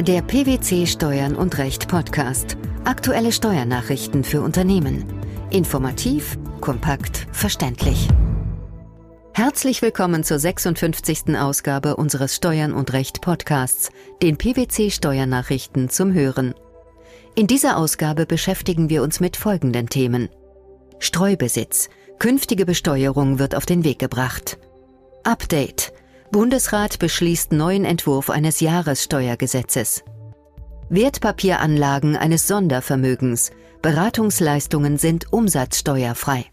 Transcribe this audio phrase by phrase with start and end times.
[0.00, 2.56] Der PwC Steuern und Recht Podcast.
[2.84, 5.04] Aktuelle Steuernachrichten für Unternehmen.
[5.50, 8.06] Informativ, kompakt, verständlich.
[9.34, 11.36] Herzlich willkommen zur 56.
[11.36, 13.90] Ausgabe unseres Steuern und Recht Podcasts,
[14.22, 16.54] den PwC Steuernachrichten zum Hören.
[17.34, 20.28] In dieser Ausgabe beschäftigen wir uns mit folgenden Themen.
[21.00, 21.88] Streubesitz.
[22.20, 24.58] Künftige Besteuerung wird auf den Weg gebracht.
[25.24, 25.92] Update.
[26.30, 30.04] Bundesrat beschließt neuen Entwurf eines Jahressteuergesetzes.
[30.90, 33.50] Wertpapieranlagen eines Sondervermögens.
[33.80, 36.44] Beratungsleistungen sind umsatzsteuerfrei.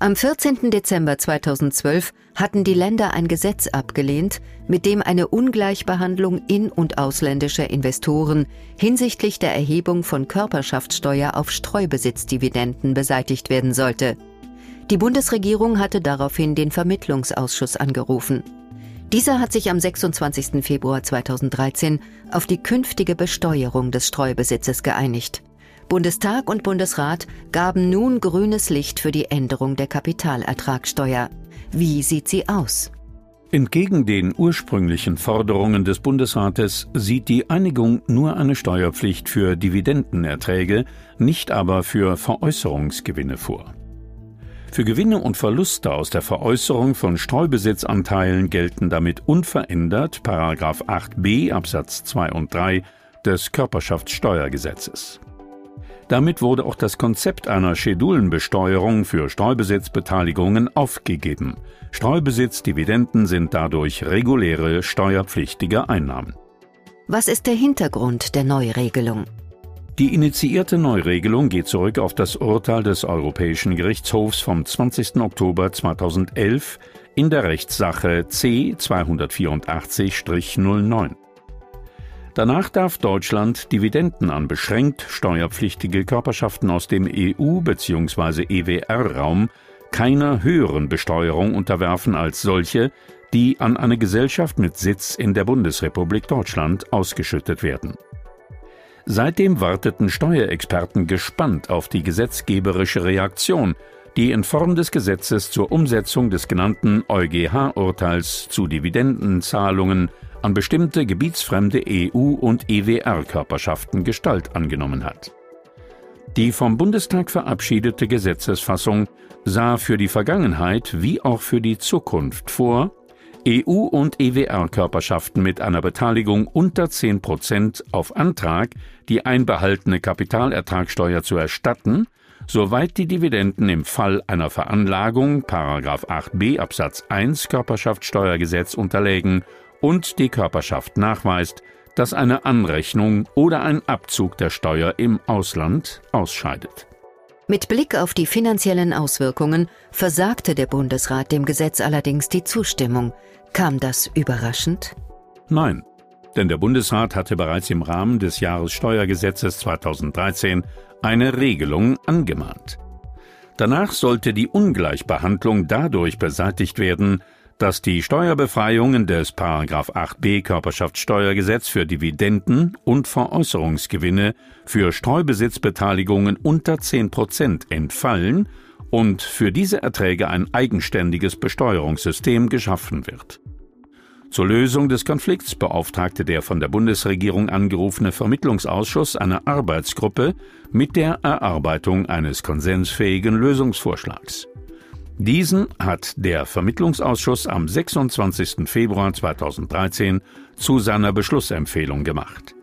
[0.00, 0.70] Am 14.
[0.70, 7.70] Dezember 2012 hatten die Länder ein Gesetz abgelehnt, mit dem eine Ungleichbehandlung in- und ausländischer
[7.70, 8.46] Investoren
[8.78, 14.16] hinsichtlich der Erhebung von Körperschaftssteuer auf Streubesitzdividenden beseitigt werden sollte.
[14.90, 18.42] Die Bundesregierung hatte daraufhin den Vermittlungsausschuss angerufen.
[19.12, 20.64] Dieser hat sich am 26.
[20.64, 25.42] Februar 2013 auf die künftige Besteuerung des Streubesitzes geeinigt.
[25.90, 31.28] Bundestag und Bundesrat gaben nun grünes Licht für die Änderung der Kapitalertragssteuer.
[31.70, 32.90] Wie sieht sie aus?
[33.50, 40.84] Entgegen den ursprünglichen Forderungen des Bundesrates sieht die Einigung nur eine Steuerpflicht für Dividendenerträge,
[41.18, 43.74] nicht aber für Veräußerungsgewinne vor.
[44.70, 52.32] Für Gewinne und Verluste aus der Veräußerung von Streubesitzanteilen gelten damit unverändert 8b Absatz 2
[52.32, 52.82] und 3
[53.24, 55.20] des Körperschaftssteuergesetzes.
[56.08, 61.56] Damit wurde auch das Konzept einer Schedulenbesteuerung für Streubesitzbeteiligungen aufgegeben.
[61.90, 66.34] Streubesitzdividenden sind dadurch reguläre steuerpflichtige Einnahmen.
[67.08, 69.24] Was ist der Hintergrund der Neuregelung?
[69.98, 75.16] Die initiierte Neuregelung geht zurück auf das Urteil des Europäischen Gerichtshofs vom 20.
[75.16, 76.78] Oktober 2011
[77.16, 81.16] in der Rechtssache C 284-09.
[82.34, 88.44] Danach darf Deutschland Dividenden an beschränkt steuerpflichtige Körperschaften aus dem EU- bzw.
[88.48, 89.50] EWR-Raum
[89.90, 92.92] keiner höheren Besteuerung unterwerfen als solche,
[93.32, 97.96] die an eine Gesellschaft mit Sitz in der Bundesrepublik Deutschland ausgeschüttet werden
[99.06, 103.74] Seitdem warteten Steuerexperten gespannt auf die gesetzgeberische Reaktion,
[104.16, 110.10] die in Form des Gesetzes zur Umsetzung des genannten EuGH-Urteils zu Dividendenzahlungen
[110.42, 115.32] an bestimmte gebietsfremde EU- und EWR-Körperschaften Gestalt angenommen hat.
[116.36, 119.08] Die vom Bundestag verabschiedete Gesetzesfassung
[119.44, 122.92] sah für die Vergangenheit wie auch für die Zukunft vor,
[123.48, 128.70] EU- und EWR-Körperschaften mit einer Beteiligung unter 10 Prozent auf Antrag
[129.08, 132.08] die einbehaltene Kapitalertragssteuer zu erstatten,
[132.46, 139.44] soweit die Dividenden im Fall einer Veranlagung 8b Absatz 1 Körperschaftssteuergesetz unterlägen
[139.80, 141.62] und die Körperschaft nachweist,
[141.94, 146.87] dass eine Anrechnung oder ein Abzug der Steuer im Ausland ausscheidet.
[147.50, 153.14] Mit Blick auf die finanziellen Auswirkungen versagte der Bundesrat dem Gesetz allerdings die Zustimmung.
[153.54, 154.94] Kam das überraschend?
[155.48, 155.82] Nein,
[156.36, 160.62] denn der Bundesrat hatte bereits im Rahmen des Jahressteuergesetzes 2013
[161.00, 162.78] eine Regelung angemahnt.
[163.56, 167.22] Danach sollte die Ungleichbehandlung dadurch beseitigt werden,
[167.58, 177.66] dass die Steuerbefreiungen des 8b Körperschaftssteuergesetz für Dividenden und Veräußerungsgewinne für Streubesitzbeteiligungen unter 10 Prozent
[177.70, 178.48] entfallen
[178.90, 183.40] und für diese Erträge ein eigenständiges Besteuerungssystem geschaffen wird.
[184.30, 190.34] Zur Lösung des Konflikts beauftragte der von der Bundesregierung angerufene Vermittlungsausschuss eine Arbeitsgruppe
[190.70, 194.46] mit der Erarbeitung eines konsensfähigen Lösungsvorschlags.
[195.20, 198.68] Diesen hat der Vermittlungsausschuss am 26.
[198.68, 200.20] Februar 2013
[200.54, 202.54] zu seiner Beschlussempfehlung gemacht.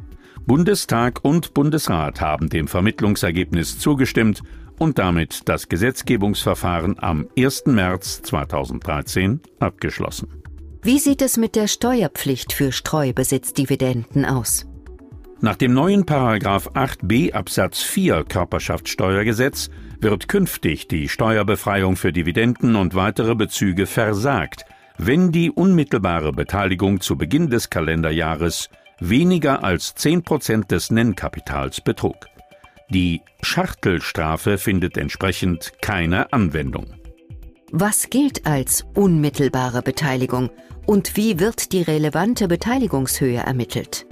[0.45, 4.41] Bundestag und Bundesrat haben dem Vermittlungsergebnis zugestimmt
[4.79, 7.65] und damit das Gesetzgebungsverfahren am 1.
[7.65, 10.29] März 2013 abgeschlossen.
[10.81, 14.65] Wie sieht es mit der Steuerpflicht für Streubesitzdividenden aus?
[15.41, 19.69] Nach dem neuen Paragraph 8b Absatz 4 Körperschaftssteuergesetz
[19.99, 24.65] wird künftig die Steuerbefreiung für Dividenden und weitere Bezüge versagt,
[24.97, 28.69] wenn die unmittelbare Beteiligung zu Beginn des Kalenderjahres
[28.99, 32.27] weniger als 10 Prozent des Nennkapitals betrug.
[32.89, 36.85] Die Schachtelstrafe findet entsprechend keine Anwendung.
[37.71, 40.49] Was gilt als unmittelbare Beteiligung
[40.85, 44.05] und wie wird die relevante Beteiligungshöhe ermittelt?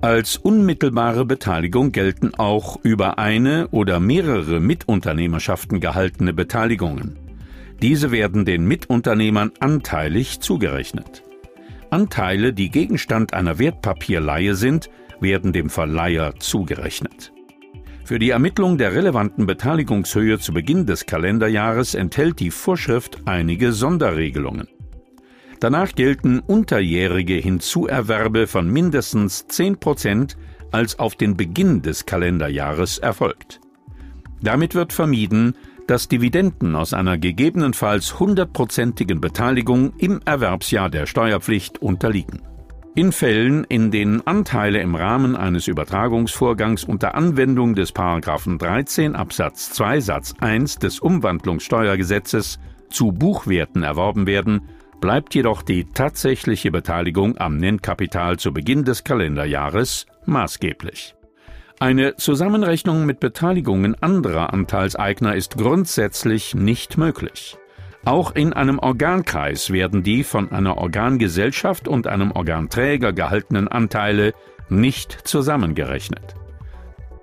[0.00, 7.18] Als unmittelbare Beteiligung gelten auch über eine oder mehrere Mitunternehmerschaften gehaltene Beteiligungen.
[7.82, 11.24] Diese werden den Mitunternehmern anteilig zugerechnet.
[11.90, 14.88] Anteile, die Gegenstand einer Wertpapierleihe sind,
[15.20, 17.32] werden dem Verleiher zugerechnet.
[18.04, 24.68] Für die Ermittlung der relevanten Beteiligungshöhe zu Beginn des Kalenderjahres enthält die Vorschrift einige Sonderregelungen.
[25.60, 30.36] Danach gelten unterjährige Hinzuerwerbe von mindestens 10 Prozent
[30.70, 33.60] als auf den Beginn des Kalenderjahres erfolgt.
[34.40, 35.56] Damit wird vermieden,
[35.88, 42.42] dass Dividenden aus einer gegebenenfalls hundertprozentigen Beteiligung im Erwerbsjahr der Steuerpflicht unterliegen.
[42.94, 50.00] In Fällen, in denen Anteile im Rahmen eines Übertragungsvorgangs unter Anwendung des 13 Absatz 2
[50.00, 52.58] Satz 1 des Umwandlungssteuergesetzes
[52.90, 54.62] zu Buchwerten erworben werden,
[55.00, 61.14] bleibt jedoch die tatsächliche Beteiligung am Nennkapital zu Beginn des Kalenderjahres maßgeblich.
[61.80, 67.56] Eine Zusammenrechnung mit Beteiligungen anderer Anteilseigner ist grundsätzlich nicht möglich.
[68.04, 74.32] Auch in einem Organkreis werden die von einer Organgesellschaft und einem Organträger gehaltenen Anteile
[74.68, 76.34] nicht zusammengerechnet.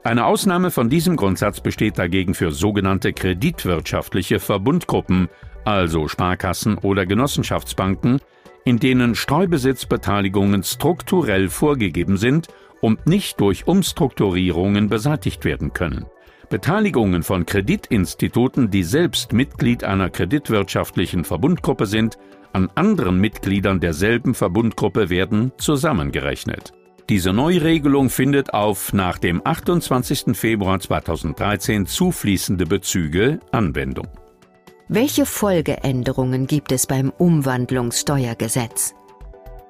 [0.03, 5.29] Eine Ausnahme von diesem Grundsatz besteht dagegen für sogenannte kreditwirtschaftliche Verbundgruppen,
[5.65, 8.19] also Sparkassen oder Genossenschaftsbanken,
[8.63, 12.47] in denen Streubesitzbeteiligungen strukturell vorgegeben sind
[12.81, 16.05] und nicht durch Umstrukturierungen beseitigt werden können.
[16.49, 22.17] Beteiligungen von Kreditinstituten, die selbst Mitglied einer kreditwirtschaftlichen Verbundgruppe sind,
[22.53, 26.71] an anderen Mitgliedern derselben Verbundgruppe werden zusammengerechnet.
[27.09, 30.35] Diese Neuregelung findet auf nach dem 28.
[30.35, 34.07] Februar 2013 zufließende Bezüge Anwendung.
[34.87, 38.93] Welche Folgeänderungen gibt es beim Umwandlungssteuergesetz?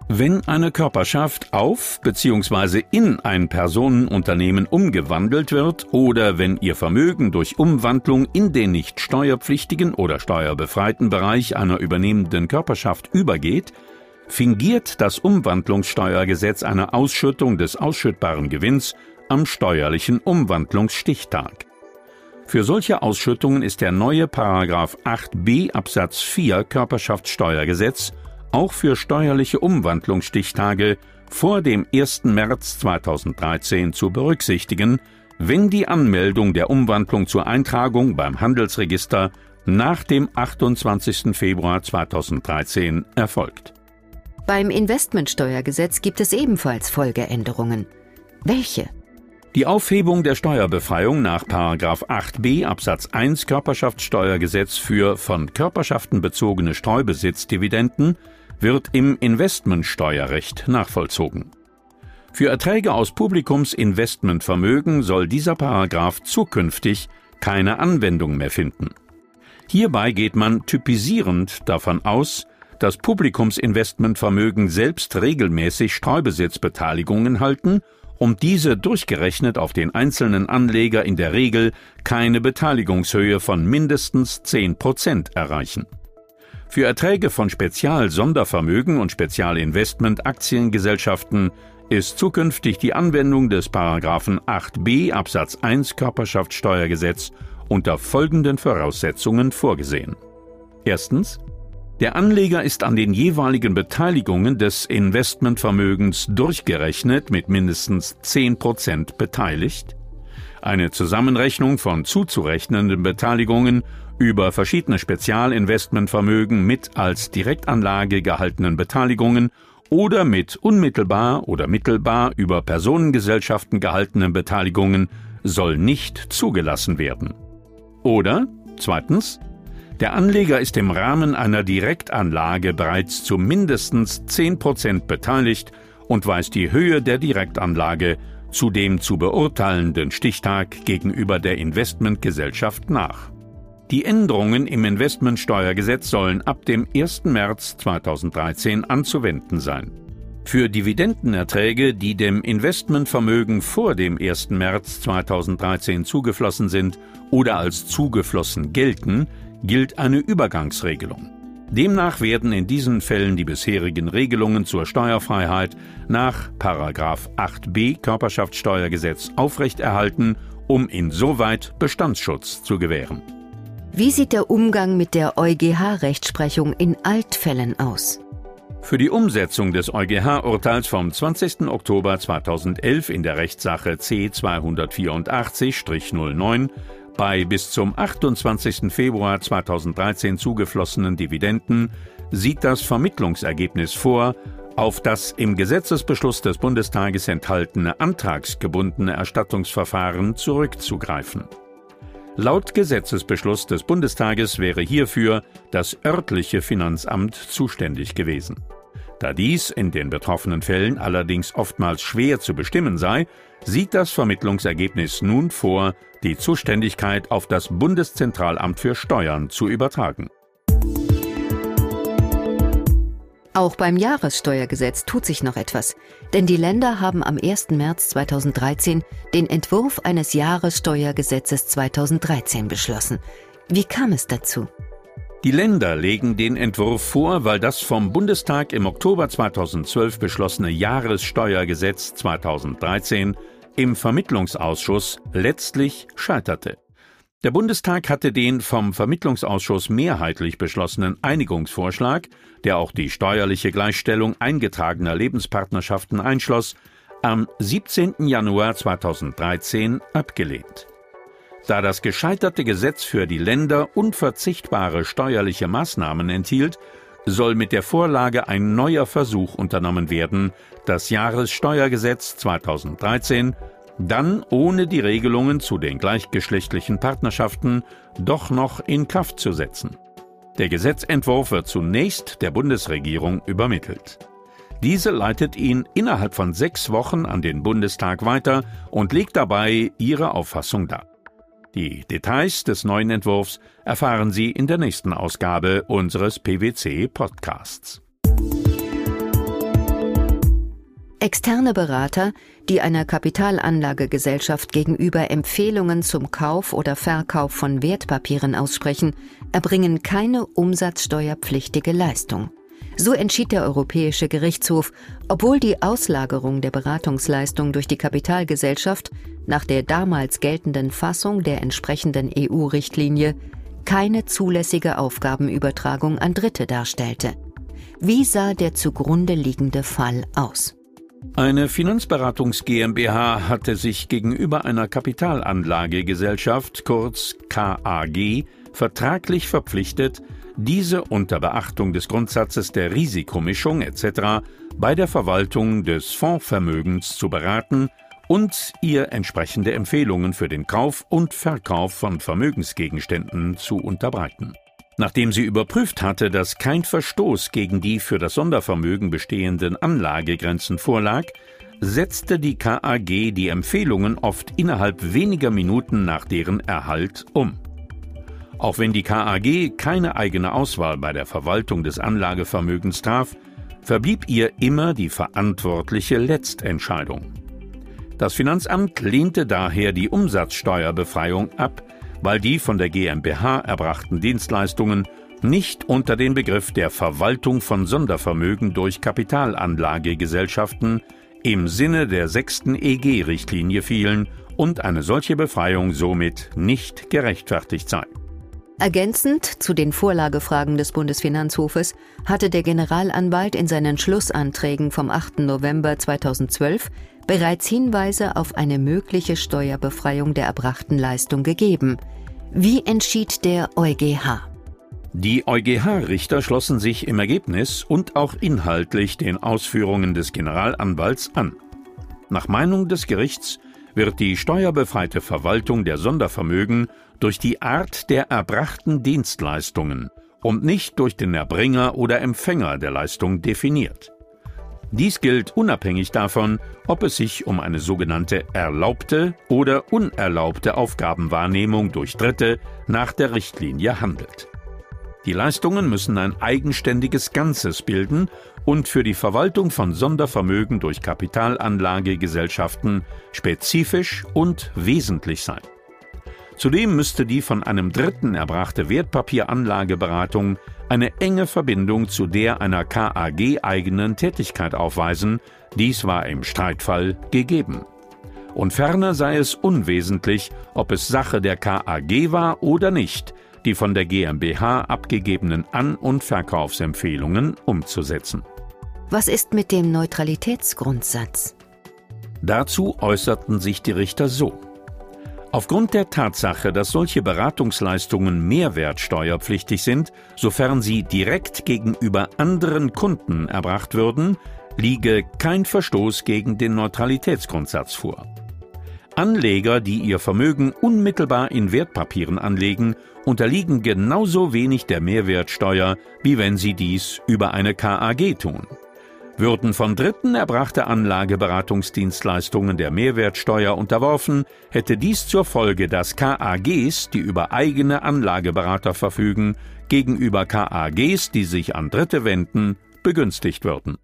[0.10, 2.84] Wenn eine Körperschaft auf bzw.
[2.92, 9.94] in ein Personenunternehmen umgewandelt wird oder wenn ihr Vermögen durch Umwandlung in den nicht steuerpflichtigen
[9.94, 13.72] oder steuerbefreiten Bereich einer übernehmenden Körperschaft übergeht,
[14.28, 18.96] fingiert das Umwandlungssteuergesetz eine Ausschüttung des ausschüttbaren Gewinns
[19.30, 21.66] am steuerlichen Umwandlungsstichtag.
[22.48, 28.14] Für solche Ausschüttungen ist der neue Paragraph 8b Absatz 4 Körperschaftssteuergesetz
[28.52, 30.98] auch für steuerliche Umwandlungsstichtage
[31.30, 32.24] vor dem 1.
[32.26, 35.00] März 2013 zu berücksichtigen,
[35.40, 39.32] wenn die Anmeldung der Umwandlung zur Eintragung beim Handelsregister
[39.66, 41.36] nach dem 28.
[41.36, 43.74] Februar 2013 erfolgt.
[44.48, 47.88] Beim Investmentsteuergesetz gibt es ebenfalls Folgeänderungen.
[48.44, 48.90] Welche?
[49.56, 58.18] Die Aufhebung der Steuerbefreiung nach 8b Absatz 1 Körperschaftssteuergesetz für von Körperschaften bezogene Streubesitzdividenden
[58.60, 61.52] wird im Investmentsteuerrecht nachvollzogen.
[62.34, 67.08] Für Erträge aus Publikumsinvestmentvermögen soll dieser Paragraph zukünftig
[67.40, 68.90] keine Anwendung mehr finden.
[69.70, 72.46] Hierbei geht man typisierend davon aus,
[72.80, 77.80] dass Publikumsinvestmentvermögen selbst regelmäßig Streubesitzbeteiligungen halten
[78.18, 81.72] und diese durchgerechnet auf den einzelnen Anleger in der Regel
[82.04, 85.88] keine Beteiligungshöhe von mindestens 10 Prozent erreichen.
[86.68, 91.52] Für Erträge von Spezial-Sondervermögen und Spezialinvestment-Aktiengesellschaften
[91.90, 97.32] ist zukünftig die Anwendung des Paragraphen 8b Absatz 1 Körperschaftssteuergesetz
[97.70, 100.16] unter folgenden Voraussetzungen vorgesehen.
[100.84, 101.40] Erstens
[102.02, 109.96] der Anleger ist an den jeweiligen Beteiligungen des Investmentvermögens durchgerechnet mit mindestens 10 Prozent beteiligt.
[110.62, 113.84] Eine Zusammenrechnung von zuzurechnenden Beteiligungen
[114.20, 119.52] über verschiedene Spezialinvestmentvermögen mit als Direktanlage gehaltenen Beteiligungen
[119.90, 125.10] oder mit unmittelbar oder mittelbar über Personengesellschaften gehaltenen Beteiligungen
[125.44, 127.34] soll nicht zugelassen werden.
[128.04, 129.40] Oder zweitens
[130.00, 135.72] der Anleger ist im Rahmen einer Direktanlage bereits zu mindestens 10 Prozent beteiligt
[136.08, 138.18] und weist die Höhe der Direktanlage
[138.52, 143.32] zu dem zu beurteilenden Stichtag gegenüber der Investmentgesellschaft nach.
[143.92, 147.26] Die Änderungen im Investmentsteuergesetz sollen ab dem 1.
[147.26, 149.92] März 2013 anzuwenden sein.
[150.44, 154.52] Für Dividendenerträge, die dem Investmentvermögen vor dem 1.
[154.52, 157.00] März 2013 zugeflossen sind
[157.32, 159.28] oder als zugeflossen gelten,
[159.64, 161.30] gilt eine Übergangsregelung.
[161.70, 165.76] Demnach werden in diesen Fällen die bisherigen Regelungen zur Steuerfreiheit
[166.08, 173.24] nach 8b Körperschaftssteuergesetz aufrechterhalten, um insoweit Bestandsschutz zu gewähren.
[173.92, 178.20] Wie sieht der Umgang mit der EuGH-Rechtsprechung in Altfällen aus?
[178.82, 181.62] Für die Umsetzung des EuGH-Urteils vom 20.
[181.62, 186.70] Oktober 2011 in der Rechtssache C 284-09
[187.18, 188.92] bei bis zum 28.
[188.92, 191.92] Februar 2013 zugeflossenen Dividenden
[192.32, 194.36] sieht das Vermittlungsergebnis vor,
[194.76, 201.46] auf das im Gesetzesbeschluss des Bundestages enthaltene antragsgebundene Erstattungsverfahren zurückzugreifen.
[202.36, 208.58] Laut Gesetzesbeschluss des Bundestages wäre hierfür das örtliche Finanzamt zuständig gewesen.
[209.20, 213.28] Da dies in den betroffenen Fällen allerdings oftmals schwer zu bestimmen sei,
[213.64, 220.30] sieht das Vermittlungsergebnis nun vor, die Zuständigkeit auf das Bundeszentralamt für Steuern zu übertragen.
[223.54, 225.96] Auch beim Jahressteuergesetz tut sich noch etwas,
[226.34, 227.70] denn die Länder haben am 1.
[227.70, 229.02] März 2013
[229.34, 233.20] den Entwurf eines Jahressteuergesetzes 2013 beschlossen.
[233.70, 234.68] Wie kam es dazu?
[235.46, 242.16] Die Länder legen den Entwurf vor, weil das vom Bundestag im Oktober 2012 beschlossene Jahressteuergesetz
[242.16, 243.38] 2013
[243.76, 246.80] im Vermittlungsausschuss letztlich scheiterte.
[247.44, 252.28] Der Bundestag hatte den vom Vermittlungsausschuss mehrheitlich beschlossenen Einigungsvorschlag,
[252.64, 256.76] der auch die steuerliche Gleichstellung eingetragener Lebenspartnerschaften einschloss,
[257.22, 258.16] am 17.
[258.26, 260.88] Januar 2013 abgelehnt.
[261.68, 266.78] Da das gescheiterte Gesetz für die Länder unverzichtbare steuerliche Maßnahmen enthielt,
[267.26, 270.54] soll mit der Vorlage ein neuer Versuch unternommen werden,
[270.86, 273.56] das Jahressteuergesetz 2013
[273.98, 277.84] dann ohne die Regelungen zu den gleichgeschlechtlichen Partnerschaften
[278.20, 279.98] doch noch in Kraft zu setzen.
[280.58, 284.20] Der Gesetzentwurf wird zunächst der Bundesregierung übermittelt.
[284.84, 290.34] Diese leitet ihn innerhalb von sechs Wochen an den Bundestag weiter und legt dabei ihre
[290.34, 291.15] Auffassung dar.
[291.76, 298.02] Die Details des neuen Entwurfs erfahren Sie in der nächsten Ausgabe unseres PwC Podcasts.
[301.20, 302.32] Externe Berater,
[302.70, 309.14] die einer Kapitalanlagegesellschaft gegenüber Empfehlungen zum Kauf oder Verkauf von Wertpapieren aussprechen,
[309.52, 312.52] erbringen keine umsatzsteuerpflichtige Leistung.
[312.98, 314.92] So entschied der Europäische Gerichtshof,
[315.28, 319.12] obwohl die Auslagerung der Beratungsleistung durch die Kapitalgesellschaft
[319.46, 323.36] nach der damals geltenden Fassung der entsprechenden EU-Richtlinie
[323.84, 327.36] keine zulässige Aufgabenübertragung an Dritte darstellte.
[328.00, 330.76] Wie sah der zugrunde liegende Fall aus?
[331.36, 340.22] Eine Finanzberatungs GmbH hatte sich gegenüber einer Kapitalanlagegesellschaft, kurz KAG, vertraglich verpflichtet,
[340.58, 344.44] diese unter Beachtung des Grundsatzes der Risikomischung etc.
[344.78, 347.90] bei der Verwaltung des Fondsvermögens zu beraten
[348.28, 354.54] und ihr entsprechende Empfehlungen für den Kauf und Verkauf von Vermögensgegenständen zu unterbreiten.
[354.98, 361.26] Nachdem sie überprüft hatte, dass kein Verstoß gegen die für das Sondervermögen bestehenden Anlagegrenzen vorlag,
[361.82, 367.60] setzte die KAG die Empfehlungen oft innerhalb weniger Minuten nach deren Erhalt um.
[368.58, 373.36] Auch wenn die KAG keine eigene Auswahl bei der Verwaltung des Anlagevermögens traf,
[373.82, 377.34] verblieb ihr immer die verantwortliche Letztentscheidung.
[378.18, 381.84] Das Finanzamt lehnte daher die Umsatzsteuerbefreiung ab,
[382.22, 385.06] weil die von der GmbH erbrachten Dienstleistungen
[385.42, 391.02] nicht unter den Begriff der Verwaltung von Sondervermögen durch Kapitalanlagegesellschaften
[391.44, 398.06] im Sinne der sechsten EG-Richtlinie fielen und eine solche Befreiung somit nicht gerechtfertigt sei.
[398.78, 405.40] Ergänzend zu den Vorlagefragen des Bundesfinanzhofes hatte der Generalanwalt in seinen Schlussanträgen vom 8.
[405.40, 406.90] November 2012
[407.26, 411.98] bereits Hinweise auf eine mögliche Steuerbefreiung der erbrachten Leistung gegeben.
[412.52, 414.42] Wie entschied der EuGH?
[415.14, 421.56] Die EuGH-Richter schlossen sich im Ergebnis und auch inhaltlich den Ausführungen des Generalanwalts an.
[422.30, 423.60] Nach Meinung des Gerichts
[423.94, 430.10] wird die steuerbefreite Verwaltung der Sondervermögen durch die Art der erbrachten Dienstleistungen
[430.42, 434.12] und nicht durch den Erbringer oder Empfänger der Leistung definiert.
[434.92, 442.16] Dies gilt unabhängig davon, ob es sich um eine sogenannte erlaubte oder unerlaubte Aufgabenwahrnehmung durch
[442.16, 444.48] Dritte nach der Richtlinie handelt.
[445.26, 448.30] Die Leistungen müssen ein eigenständiges Ganzes bilden
[448.64, 455.62] und für die Verwaltung von Sondervermögen durch Kapitalanlagegesellschaften spezifisch und wesentlich sein.
[456.58, 460.58] Zudem müsste die von einem Dritten erbrachte Wertpapieranlageberatung
[460.88, 465.40] eine enge Verbindung zu der einer KAG eigenen Tätigkeit aufweisen,
[465.76, 467.86] dies war im Streitfall gegeben.
[468.54, 473.34] Und ferner sei es unwesentlich, ob es Sache der KAG war oder nicht,
[473.66, 478.44] die von der GmbH abgegebenen An- und Verkaufsempfehlungen umzusetzen.
[479.10, 481.56] Was ist mit dem Neutralitätsgrundsatz?
[482.42, 484.60] Dazu äußerten sich die Richter so.
[485.56, 493.94] Aufgrund der Tatsache, dass solche Beratungsleistungen mehrwertsteuerpflichtig sind, sofern sie direkt gegenüber anderen Kunden erbracht
[493.94, 494.36] würden,
[494.76, 498.28] liege kein Verstoß gegen den Neutralitätsgrundsatz vor.
[499.16, 506.58] Anleger, die ihr Vermögen unmittelbar in Wertpapieren anlegen, unterliegen genauso wenig der Mehrwertsteuer, wie wenn
[506.58, 508.68] sie dies über eine KAG tun.
[509.38, 517.20] Würden von Dritten erbrachte Anlageberatungsdienstleistungen der Mehrwertsteuer unterworfen, hätte dies zur Folge, dass KAGs, die
[517.20, 519.58] über eigene Anlageberater verfügen,
[519.90, 523.98] gegenüber KAGs, die sich an Dritte wenden, begünstigt würden.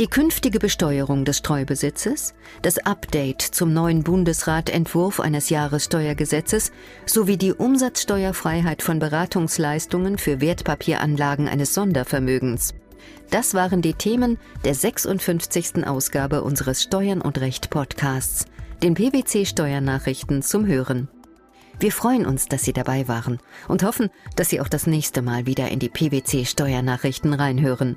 [0.00, 6.70] Die künftige Besteuerung des Streubesitzes, das Update zum neuen Bundesratentwurf eines Jahressteuergesetzes
[7.04, 12.74] sowie die Umsatzsteuerfreiheit von Beratungsleistungen für Wertpapieranlagen eines Sondervermögens.
[13.30, 15.84] Das waren die Themen der 56.
[15.84, 18.44] Ausgabe unseres Steuern und Recht Podcasts,
[18.84, 21.08] den PwC Steuernachrichten zum Hören.
[21.80, 25.46] Wir freuen uns, dass Sie dabei waren und hoffen, dass Sie auch das nächste Mal
[25.46, 27.96] wieder in die PwC Steuernachrichten reinhören.